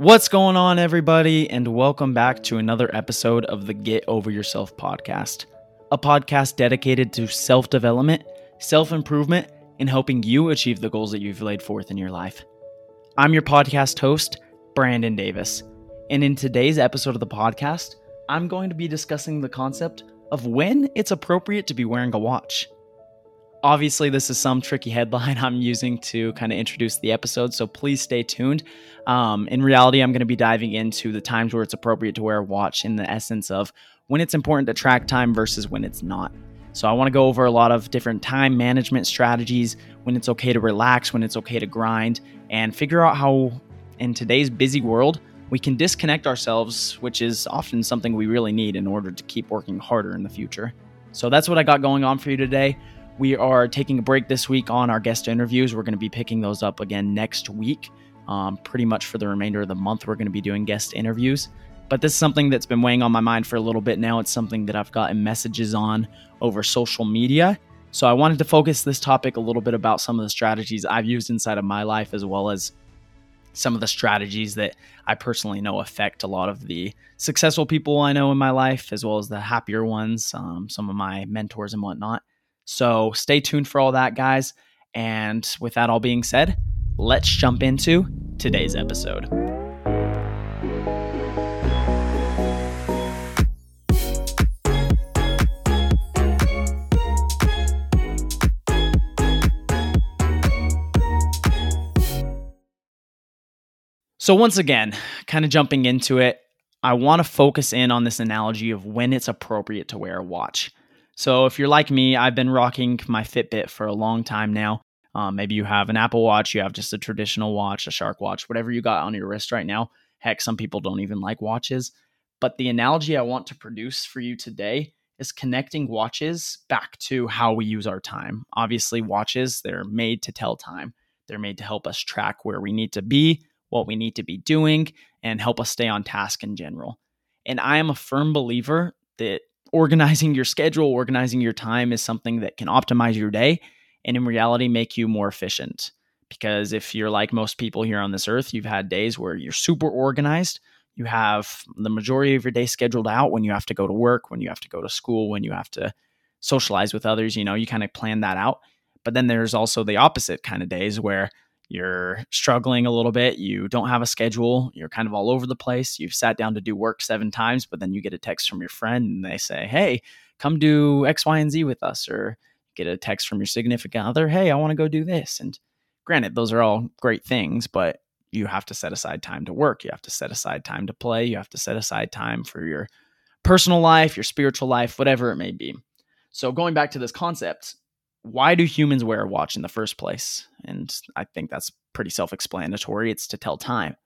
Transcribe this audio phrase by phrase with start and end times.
[0.00, 4.74] What's going on, everybody, and welcome back to another episode of the Get Over Yourself
[4.74, 5.44] podcast,
[5.92, 8.22] a podcast dedicated to self development,
[8.60, 9.48] self improvement,
[9.78, 12.42] and helping you achieve the goals that you've laid forth in your life.
[13.18, 14.40] I'm your podcast host,
[14.74, 15.64] Brandon Davis,
[16.08, 17.96] and in today's episode of the podcast,
[18.30, 22.18] I'm going to be discussing the concept of when it's appropriate to be wearing a
[22.18, 22.70] watch.
[23.62, 27.66] Obviously, this is some tricky headline I'm using to kind of introduce the episode, so
[27.66, 28.62] please stay tuned.
[29.06, 32.22] Um, in reality, I'm going to be diving into the times where it's appropriate to
[32.22, 33.72] wear a watch in the essence of
[34.06, 36.32] when it's important to track time versus when it's not.
[36.72, 40.28] So, I want to go over a lot of different time management strategies, when it's
[40.28, 43.52] okay to relax, when it's okay to grind, and figure out how,
[43.98, 45.20] in today's busy world,
[45.50, 49.50] we can disconnect ourselves, which is often something we really need in order to keep
[49.50, 50.72] working harder in the future.
[51.12, 52.78] So, that's what I got going on for you today.
[53.20, 55.76] We are taking a break this week on our guest interviews.
[55.76, 57.90] We're going to be picking those up again next week.
[58.26, 60.94] Um, pretty much for the remainder of the month, we're going to be doing guest
[60.94, 61.50] interviews.
[61.90, 64.20] But this is something that's been weighing on my mind for a little bit now.
[64.20, 66.08] It's something that I've gotten messages on
[66.40, 67.58] over social media.
[67.90, 70.86] So I wanted to focus this topic a little bit about some of the strategies
[70.86, 72.72] I've used inside of my life, as well as
[73.52, 74.76] some of the strategies that
[75.06, 78.94] I personally know affect a lot of the successful people I know in my life,
[78.94, 82.22] as well as the happier ones, um, some of my mentors and whatnot.
[82.64, 84.54] So stay tuned for all that, guys.
[84.94, 86.56] And with that all being said,
[86.98, 88.06] let's jump into
[88.38, 89.28] today's episode.
[104.22, 104.94] So, once again,
[105.26, 106.38] kind of jumping into it,
[106.82, 110.22] I want to focus in on this analogy of when it's appropriate to wear a
[110.22, 110.70] watch.
[111.20, 114.80] So if you're like me, I've been rocking my Fitbit for a long time now.
[115.14, 118.22] Um, maybe you have an Apple Watch, you have just a traditional watch, a Shark
[118.22, 119.90] Watch, whatever you got on your wrist right now.
[120.16, 121.92] Heck, some people don't even like watches.
[122.40, 127.26] But the analogy I want to produce for you today is connecting watches back to
[127.26, 128.44] how we use our time.
[128.54, 130.94] Obviously, watches, they're made to tell time,
[131.28, 134.22] they're made to help us track where we need to be, what we need to
[134.22, 134.90] be doing,
[135.22, 136.98] and help us stay on task in general.
[137.44, 139.42] And I am a firm believer that
[139.72, 143.60] organizing your schedule, organizing your time is something that can optimize your day
[144.04, 145.92] and in reality make you more efficient.
[146.28, 149.52] Because if you're like most people here on this earth, you've had days where you're
[149.52, 150.60] super organized.
[150.94, 153.92] You have the majority of your day scheduled out when you have to go to
[153.92, 155.92] work, when you have to go to school, when you have to
[156.40, 157.36] socialize with others.
[157.36, 158.60] You know, you kind of plan that out.
[159.04, 161.30] But then there's also the opposite kind of days where
[161.70, 165.46] you're struggling a little bit, you don't have a schedule, you're kind of all over
[165.46, 166.00] the place.
[166.00, 168.58] You've sat down to do work seven times, but then you get a text from
[168.58, 170.02] your friend and they say, Hey,
[170.40, 172.08] come do X, Y, and Z with us.
[172.08, 172.38] Or
[172.74, 175.38] get a text from your significant other, Hey, I want to go do this.
[175.38, 175.56] And
[176.04, 178.02] granted, those are all great things, but
[178.32, 179.84] you have to set aside time to work.
[179.84, 181.24] You have to set aside time to play.
[181.24, 182.88] You have to set aside time for your
[183.44, 185.76] personal life, your spiritual life, whatever it may be.
[186.32, 187.76] So, going back to this concept,
[188.22, 190.46] why do humans wear a watch in the first place?
[190.64, 193.10] And I think that's pretty self explanatory.
[193.10, 193.96] It's to tell time.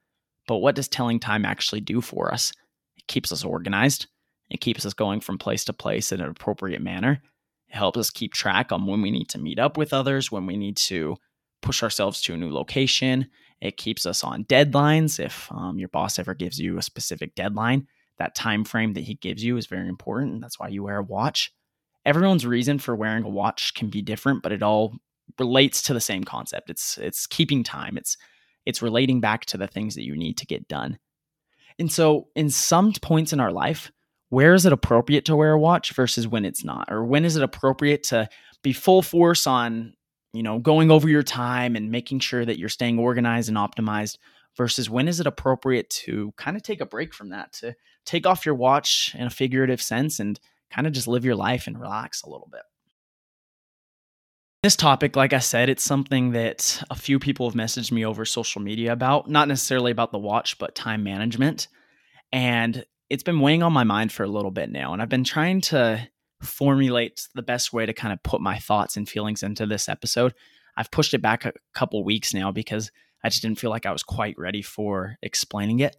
[0.46, 2.52] But what does telling time actually do for us?
[2.96, 4.06] It keeps us organized,
[4.50, 7.22] it keeps us going from place to place in an appropriate manner.
[7.68, 10.46] It helps us keep track on when we need to meet up with others, when
[10.46, 11.16] we need to
[11.62, 13.26] push ourselves to a new location.
[13.60, 15.18] It keeps us on deadlines.
[15.18, 17.88] If um, your boss ever gives you a specific deadline,
[18.18, 20.42] that time frame that he gives you is very important.
[20.42, 21.52] That's why you wear a watch
[22.04, 24.96] everyone's reason for wearing a watch can be different, but it all
[25.38, 26.70] relates to the same concept.
[26.70, 27.96] It's it's keeping time.
[27.96, 28.16] It's
[28.66, 30.98] it's relating back to the things that you need to get done.
[31.78, 33.90] And so in some points in our life,
[34.28, 36.90] where is it appropriate to wear a watch versus when it's not?
[36.90, 38.28] Or when is it appropriate to
[38.62, 39.94] be full force on,
[40.32, 44.18] you know, going over your time and making sure that you're staying organized and optimized
[44.56, 47.74] versus when is it appropriate to kind of take a break from that, to
[48.06, 50.38] take off your watch in a figurative sense and
[50.74, 52.62] kind of just live your life and relax a little bit.
[54.62, 58.24] This topic, like I said, it's something that a few people have messaged me over
[58.24, 61.68] social media about, not necessarily about the watch, but time management.
[62.32, 64.94] And it's been weighing on my mind for a little bit now.
[64.94, 66.08] And I've been trying to
[66.40, 70.32] formulate the best way to kind of put my thoughts and feelings into this episode.
[70.76, 72.90] I've pushed it back a couple weeks now because
[73.22, 75.96] I just didn't feel like I was quite ready for explaining it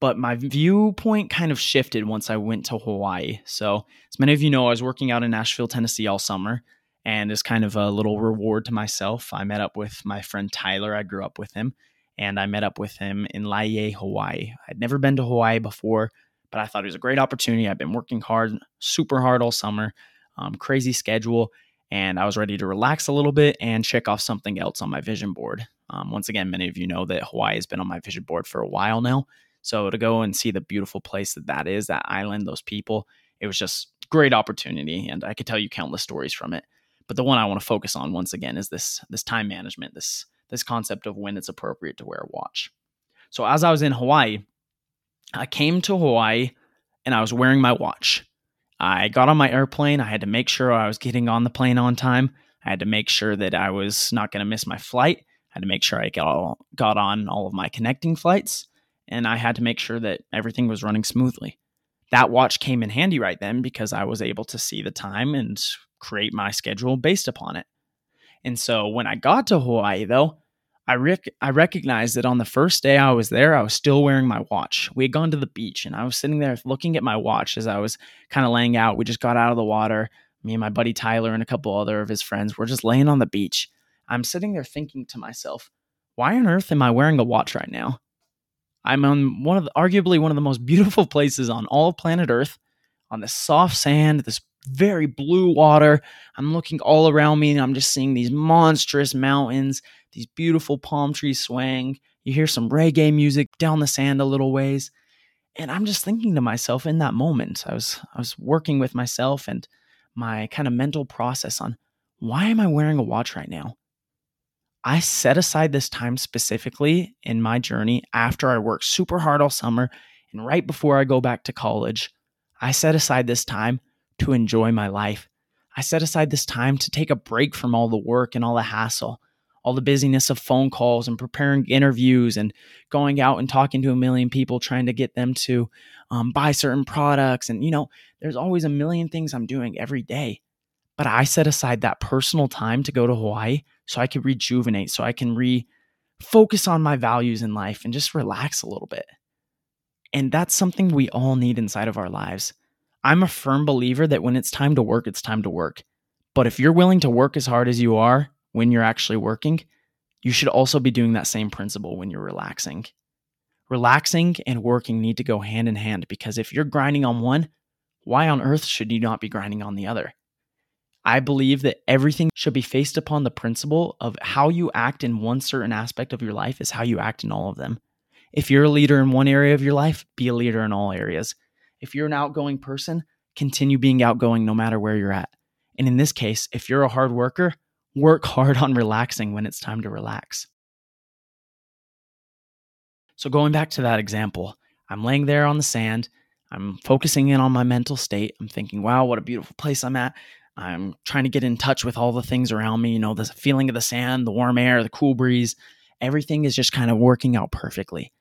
[0.00, 3.40] but my viewpoint kind of shifted once I went to Hawaii.
[3.44, 6.62] So, as many of you know, I was working out in Nashville, Tennessee all summer,
[7.04, 10.50] and as kind of a little reward to myself, I met up with my friend
[10.50, 10.94] Tyler.
[10.94, 11.74] I grew up with him,
[12.16, 14.52] and I met up with him in Laie, Hawaii.
[14.68, 16.10] I'd never been to Hawaii before,
[16.50, 17.68] but I thought it was a great opportunity.
[17.68, 19.92] I've been working hard, super hard all summer,
[20.38, 21.52] um, crazy schedule,
[21.90, 24.88] and I was ready to relax a little bit and check off something else on
[24.88, 25.66] my vision board.
[25.90, 28.46] Um, once again, many of you know that Hawaii has been on my vision board
[28.46, 29.26] for a while now.
[29.62, 33.06] So to go and see the beautiful place that that is, that island, those people,
[33.40, 36.64] it was just great opportunity, and I could tell you countless stories from it.
[37.06, 39.94] But the one I want to focus on once again is this this time management,
[39.94, 42.70] this this concept of when it's appropriate to wear a watch.
[43.30, 44.44] So as I was in Hawaii,
[45.32, 46.50] I came to Hawaii
[47.04, 48.26] and I was wearing my watch.
[48.78, 50.00] I got on my airplane.
[50.00, 52.30] I had to make sure I was getting on the plane on time.
[52.64, 55.18] I had to make sure that I was not going to miss my flight.
[55.18, 58.68] I had to make sure I got, all, got on all of my connecting flights.
[59.10, 61.58] And I had to make sure that everything was running smoothly.
[62.12, 65.34] That watch came in handy right then because I was able to see the time
[65.34, 65.60] and
[65.98, 67.66] create my schedule based upon it.
[68.44, 70.38] And so when I got to Hawaii, though,
[70.88, 74.02] I rec- I recognized that on the first day I was there, I was still
[74.02, 74.90] wearing my watch.
[74.94, 77.56] We had gone to the beach, and I was sitting there looking at my watch
[77.56, 77.96] as I was
[78.28, 78.96] kind of laying out.
[78.96, 80.08] We just got out of the water.
[80.42, 83.08] Me and my buddy Tyler and a couple other of his friends were just laying
[83.08, 83.70] on the beach.
[84.08, 85.70] I'm sitting there thinking to myself,
[86.16, 88.00] why on earth am I wearing a watch right now?
[88.84, 92.30] I'm on one of the, arguably one of the most beautiful places on all planet
[92.30, 92.58] Earth,
[93.10, 96.00] on this soft sand, this very blue water.
[96.36, 99.80] I'm looking all around me and I'm just seeing these monstrous mountains
[100.12, 101.98] these beautiful palm trees swaying.
[102.24, 104.90] You hear some reggae music down the sand a little ways.
[105.56, 108.94] And I'm just thinking to myself in that moment, I was I was working with
[108.94, 109.66] myself and
[110.14, 111.76] my kind of mental process on
[112.18, 113.76] why am I wearing a watch right now?
[114.84, 119.50] I set aside this time specifically in my journey after I worked super hard all
[119.50, 119.90] summer
[120.32, 122.10] and right before I go back to college.
[122.60, 123.80] I set aside this time
[124.18, 125.28] to enjoy my life.
[125.76, 128.54] I set aside this time to take a break from all the work and all
[128.54, 129.20] the hassle
[129.62, 132.52] all the busyness of phone calls and preparing interviews and
[132.90, 135.68] going out and talking to a million people trying to get them to
[136.10, 137.88] um, buy certain products and you know
[138.20, 140.40] there's always a million things i'm doing every day
[141.00, 144.90] but i set aside that personal time to go to hawaii so i could rejuvenate
[144.90, 149.06] so i can refocus on my values in life and just relax a little bit
[150.12, 152.52] and that's something we all need inside of our lives
[153.02, 155.82] i'm a firm believer that when it's time to work it's time to work
[156.34, 159.60] but if you're willing to work as hard as you are when you're actually working,
[160.22, 162.84] you should also be doing that same principle when you're relaxing.
[163.68, 167.48] Relaxing and working need to go hand in hand because if you're grinding on one,
[168.04, 170.14] why on earth should you not be grinding on the other?
[171.04, 175.20] I believe that everything should be faced upon the principle of how you act in
[175.20, 177.80] one certain aspect of your life is how you act in all of them.
[178.32, 180.92] If you're a leader in one area of your life, be a leader in all
[180.92, 181.34] areas.
[181.80, 183.04] If you're an outgoing person,
[183.34, 185.30] continue being outgoing no matter where you're at.
[185.78, 187.54] And in this case, if you're a hard worker,
[187.94, 190.46] work hard on relaxing when it's time to relax.
[193.16, 194.56] So, going back to that example,
[194.88, 196.08] I'm laying there on the sand.
[196.52, 198.34] I'm focusing in on my mental state.
[198.40, 200.14] I'm thinking, wow, what a beautiful place I'm at.
[200.60, 203.24] I'm trying to get in touch with all the things around me, you know, the
[203.24, 205.56] feeling of the sand, the warm air, the cool breeze.
[206.00, 208.12] Everything is just kind of working out perfectly.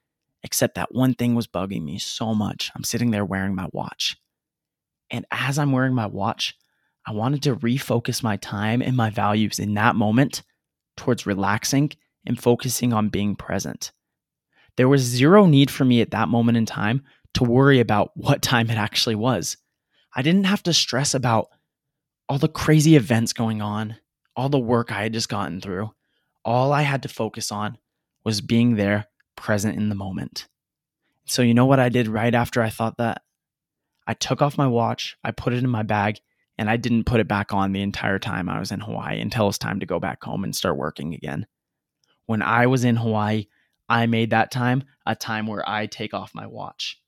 [0.44, 2.71] Except that one thing was bugging me so much.
[2.75, 4.18] I'm sitting there wearing my watch.
[5.12, 6.56] And as I'm wearing my watch,
[7.06, 10.44] I wanted to refocus my time and my values in that moment
[10.95, 11.91] towards relaxing
[12.25, 13.91] and focusing on being present.
[14.77, 17.03] There was zero need for me at that moment in time
[17.33, 19.57] to worry about what time it actually was.
[20.15, 21.50] I didn't have to stress about
[22.29, 23.97] all the crazy events going on,
[24.35, 25.91] all the work I had just gotten through.
[26.45, 27.77] All I had to focus on
[28.23, 30.48] was being there, present in the moment.
[31.25, 33.24] So, you know what I did right after I thought that?
[34.07, 36.19] I took off my watch, I put it in my bag,
[36.57, 39.48] and I didn't put it back on the entire time I was in Hawaii until
[39.50, 41.48] it's time to go back home and start working again.
[42.25, 43.48] When I was in Hawaii,
[43.88, 47.01] I made that time a time where I take off my watch.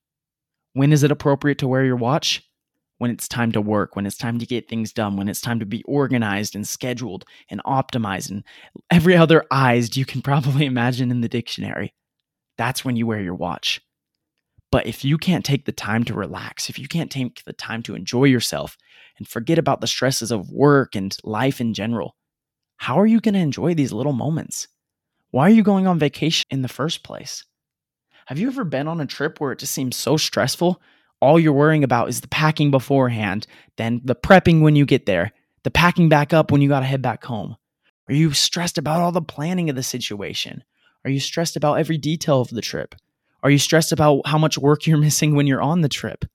[0.74, 2.44] When is it appropriate to wear your watch?
[3.02, 5.58] When it's time to work, when it's time to get things done, when it's time
[5.60, 8.44] to be organized and scheduled and optimized and
[8.92, 11.96] every other eyes you can probably imagine in the dictionary.
[12.60, 13.82] That's when you wear your watch.
[14.72, 17.82] But if you can't take the time to relax, if you can't take the time
[17.84, 18.78] to enjoy yourself
[19.18, 22.16] and forget about the stresses of work and life in general,
[22.78, 24.68] how are you going to enjoy these little moments?
[25.32, 27.46] Why are you going on vacation in the first place?
[28.28, 30.80] Have you ever been on a trip where it just seems so stressful?
[31.22, 33.46] All you're worrying about is the packing beforehand,
[33.78, 35.32] then the prepping when you get there,
[35.64, 37.56] the packing back up when you got to head back home.
[38.10, 40.64] Are you stressed about all the planning of the situation?
[41.06, 42.96] Are you stressed about every detail of the trip?
[43.44, 46.26] Are you stressed about how much work you're missing when you're on the trip?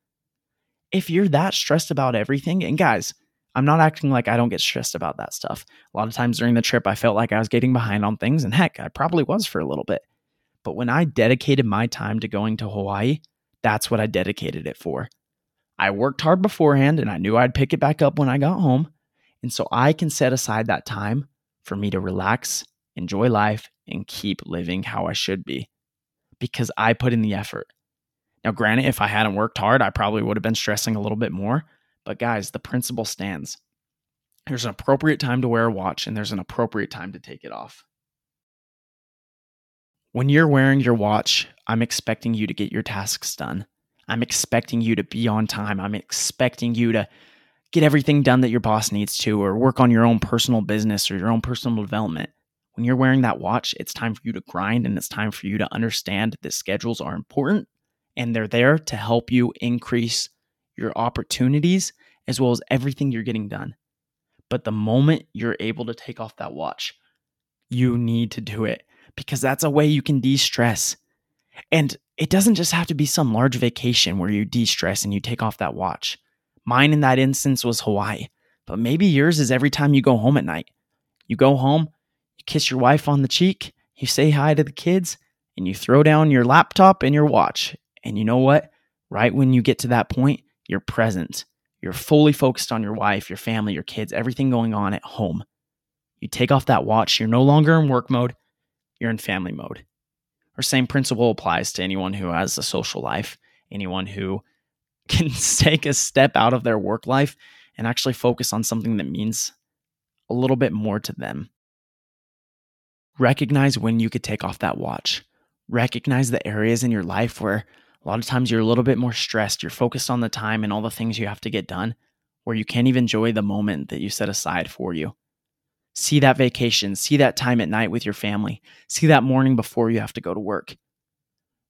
[0.93, 3.12] If you're that stressed about everything, and guys,
[3.57, 5.64] I'm not acting like I don't get stressed about that stuff.
[5.93, 8.16] A lot of times during the trip, I felt like I was getting behind on
[8.19, 10.02] things, and heck, I probably was for a little bit.
[10.62, 13.21] But when I dedicated my time to going to Hawaii,
[13.63, 15.09] that's what I dedicated it for.
[15.79, 18.61] I worked hard beforehand and I knew I'd pick it back up when I got
[18.61, 18.93] home.
[19.43, 21.29] And so I can set aside that time
[21.63, 22.65] for me to relax,
[22.97, 25.69] enjoy life, and keep living how I should be
[26.39, 27.69] because I put in the effort.
[28.45, 31.17] Now, granted, if I hadn't worked hard, I probably would have been stressing a little
[31.17, 31.65] bit more.
[32.05, 33.59] But guys, the principle stands.
[34.47, 37.43] There's an appropriate time to wear a watch, and there's an appropriate time to take
[37.43, 37.85] it off.
[40.13, 43.67] When you're wearing your watch, I'm expecting you to get your tasks done.
[44.09, 45.81] I'm expecting you to be on time.
[45.81, 47.09] I'm expecting you to
[47.73, 51.11] get everything done that your boss needs to, or work on your own personal business
[51.11, 52.31] or your own personal development.
[52.75, 55.47] When you're wearing that watch, it's time for you to grind and it's time for
[55.47, 57.69] you to understand that schedules are important
[58.17, 60.29] and they're there to help you increase
[60.77, 61.93] your opportunities
[62.29, 63.75] as well as everything you're getting done.
[64.49, 66.95] But the moment you're able to take off that watch,
[67.69, 68.83] you need to do it
[69.17, 70.97] because that's a way you can de stress.
[71.73, 75.13] And it doesn't just have to be some large vacation where you de stress and
[75.13, 76.19] you take off that watch.
[76.65, 78.27] Mine in that instance was Hawaii,
[78.67, 80.69] but maybe yours is every time you go home at night.
[81.27, 81.89] You go home,
[82.39, 85.17] you kiss your wife on the cheek, you say hi to the kids,
[85.57, 87.77] and you throw down your laptop and your watch.
[88.05, 88.71] And you know what?
[89.11, 91.45] Right when you get to that point, you're present.
[91.81, 95.45] You're fully focused on your wife, your family, your kids, everything going on at home.
[96.21, 98.35] You take off that watch, you're no longer in work mode,
[98.99, 99.86] you're in family mode.
[100.59, 103.37] Or same principle applies to anyone who has a social life,
[103.71, 104.43] anyone who
[105.09, 107.37] can take a step out of their work life
[107.77, 109.53] and actually focus on something that means
[110.29, 111.51] a little bit more to them.
[113.19, 115.25] Recognize when you could take off that watch.
[115.69, 117.65] Recognize the areas in your life where
[118.05, 119.63] a lot of times you're a little bit more stressed.
[119.63, 121.95] You're focused on the time and all the things you have to get done,
[122.45, 125.15] where you can't even enjoy the moment that you set aside for you.
[125.99, 129.91] See that vacation, see that time at night with your family, see that morning before
[129.91, 130.76] you have to go to work.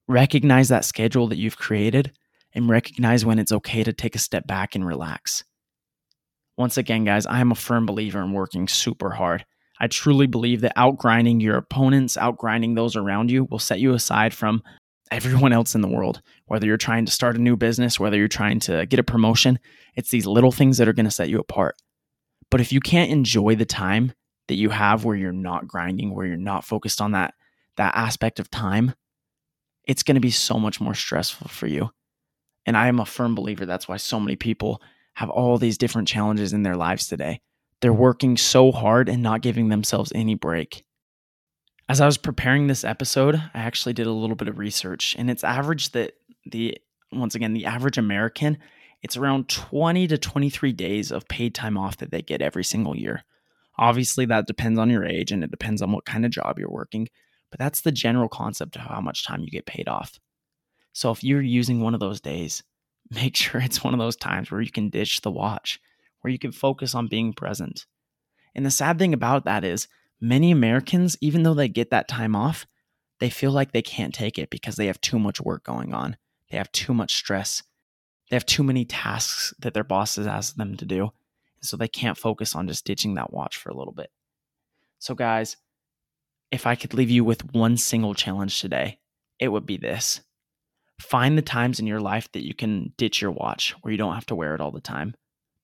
[0.09, 2.11] Recognize that schedule that you've created
[2.53, 5.45] and recognize when it's okay to take a step back and relax.
[6.57, 9.45] Once again, guys, I am a firm believer in working super hard.
[9.79, 14.35] I truly believe that outgrinding your opponents, outgrinding those around you, will set you aside
[14.35, 14.61] from
[15.13, 16.21] everyone else in the world.
[16.47, 19.61] Whether you're trying to start a new business, whether you're trying to get a promotion,
[19.95, 21.77] it's these little things that are going to set you apart.
[22.51, 24.13] But if you can't enjoy the time
[24.49, 27.35] that you have where you're not grinding, where you're not focused on that
[27.77, 28.95] that aspect of time,
[29.87, 31.91] it's going to be so much more stressful for you.
[32.65, 34.81] And I am a firm believer that's why so many people
[35.15, 37.41] have all these different challenges in their lives today.
[37.81, 40.85] They're working so hard and not giving themselves any break.
[41.89, 45.31] As I was preparing this episode, I actually did a little bit of research, and
[45.31, 46.79] it's average that the
[47.13, 48.59] once again, the average American,
[49.03, 52.97] it's around 20 to 23 days of paid time off that they get every single
[52.97, 53.25] year.
[53.79, 56.71] Obviously, that depends on your age and it depends on what kind of job you're
[56.71, 57.09] working,
[57.51, 60.19] but that's the general concept of how much time you get paid off.
[60.93, 62.63] So if you're using one of those days,
[63.11, 65.79] make sure it's one of those times where you can ditch the watch,
[66.21, 67.87] where you can focus on being present.
[68.55, 69.89] And the sad thing about that is,
[70.21, 72.67] many Americans, even though they get that time off,
[73.21, 76.17] they feel like they can't take it because they have too much work going on.
[76.51, 77.63] They have too much stress.
[78.29, 81.13] They have too many tasks that their bosses ask them to do.
[81.61, 84.11] So they can't focus on just ditching that watch for a little bit.
[84.99, 85.57] So, guys,
[86.51, 88.99] if I could leave you with one single challenge today,
[89.39, 90.21] it would be this
[91.01, 94.15] find the times in your life that you can ditch your watch where you don't
[94.15, 95.15] have to wear it all the time,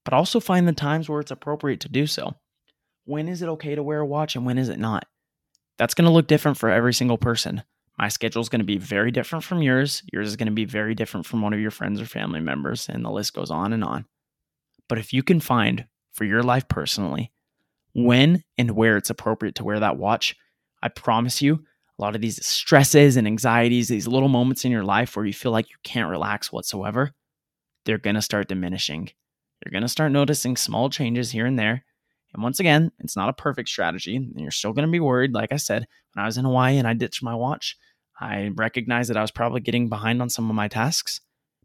[0.05, 2.35] but also find the times where it's appropriate to do so
[3.05, 5.07] when is it okay to wear a watch and when is it not?
[5.79, 7.63] That's going to look different for every single person.
[7.99, 10.03] My schedule is going to be very different from yours.
[10.13, 12.89] Yours is going to be very different from one of your friends or family members,
[12.89, 14.07] and the list goes on and on.
[14.89, 17.33] But if you can find for your life personally
[17.95, 20.35] when and where it's appropriate to wear that watch,
[20.83, 21.65] I promise you,
[21.99, 25.33] a lot of these stresses and anxieties, these little moments in your life where you
[25.33, 27.13] feel like you can't relax whatsoever,
[27.85, 29.11] they're going to start diminishing.
[29.65, 31.85] You're going to start noticing small changes here and there
[32.35, 34.17] and once again, it's not a perfect strategy.
[34.17, 35.35] And you're still going to be worried.
[35.35, 37.77] Like I said, when I was in Hawaii and I ditched my watch,
[38.19, 41.21] I recognized that I was probably getting behind on some of my tasks.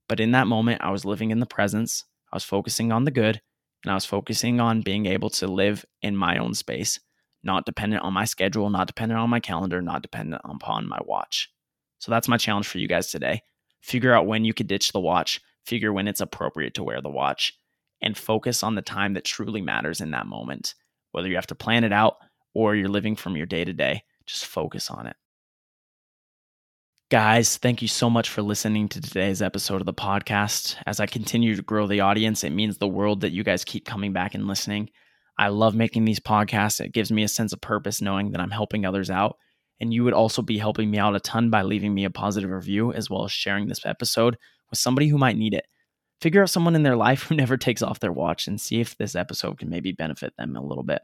[0.09, 2.03] But in that moment, I was living in the presence.
[2.31, 3.41] I was focusing on the good
[3.83, 6.99] and I was focusing on being able to live in my own space,
[7.43, 11.49] not dependent on my schedule, not dependent on my calendar, not dependent upon my watch.
[11.99, 13.43] So that's my challenge for you guys today.
[13.81, 17.09] Figure out when you could ditch the watch, figure when it's appropriate to wear the
[17.09, 17.57] watch,
[18.01, 20.75] and focus on the time that truly matters in that moment.
[21.11, 22.17] Whether you have to plan it out
[22.53, 25.15] or you're living from your day to day, just focus on it.
[27.09, 30.75] Guys, thank you so much for listening to today's episode of the podcast.
[30.85, 33.85] As I continue to grow the audience, it means the world that you guys keep
[33.85, 34.89] coming back and listening.
[35.37, 36.81] I love making these podcasts.
[36.81, 39.37] It gives me a sense of purpose knowing that I'm helping others out.
[39.79, 42.49] And you would also be helping me out a ton by leaving me a positive
[42.49, 44.35] review as well as sharing this episode
[44.69, 45.65] with somebody who might need it.
[46.21, 48.97] Figure out someone in their life who never takes off their watch and see if
[48.97, 51.01] this episode can maybe benefit them a little bit.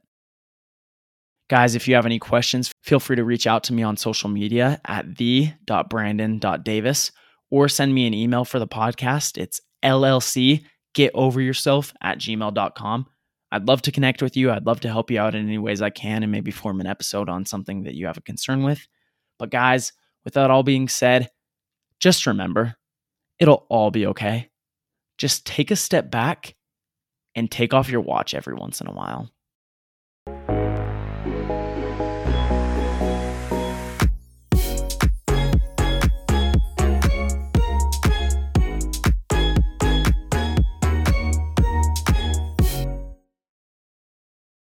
[1.50, 4.30] Guys, if you have any questions, feel free to reach out to me on social
[4.30, 7.12] media at the.brandon.davis
[7.52, 9.38] or send me an email for the podcast.
[9.38, 13.08] It's llc get over yourself at gmail.com.
[13.52, 14.52] I'd love to connect with you.
[14.52, 16.88] I'd love to help you out in any ways I can and maybe form an
[16.88, 18.88] episode on something that you have a concern with.
[19.38, 19.94] But guys,
[20.24, 21.30] with that all being said,
[22.00, 22.76] just remember
[23.40, 24.50] it'll all be okay.
[25.24, 26.54] Just take a step back
[27.34, 29.30] and take off your watch every once in a while.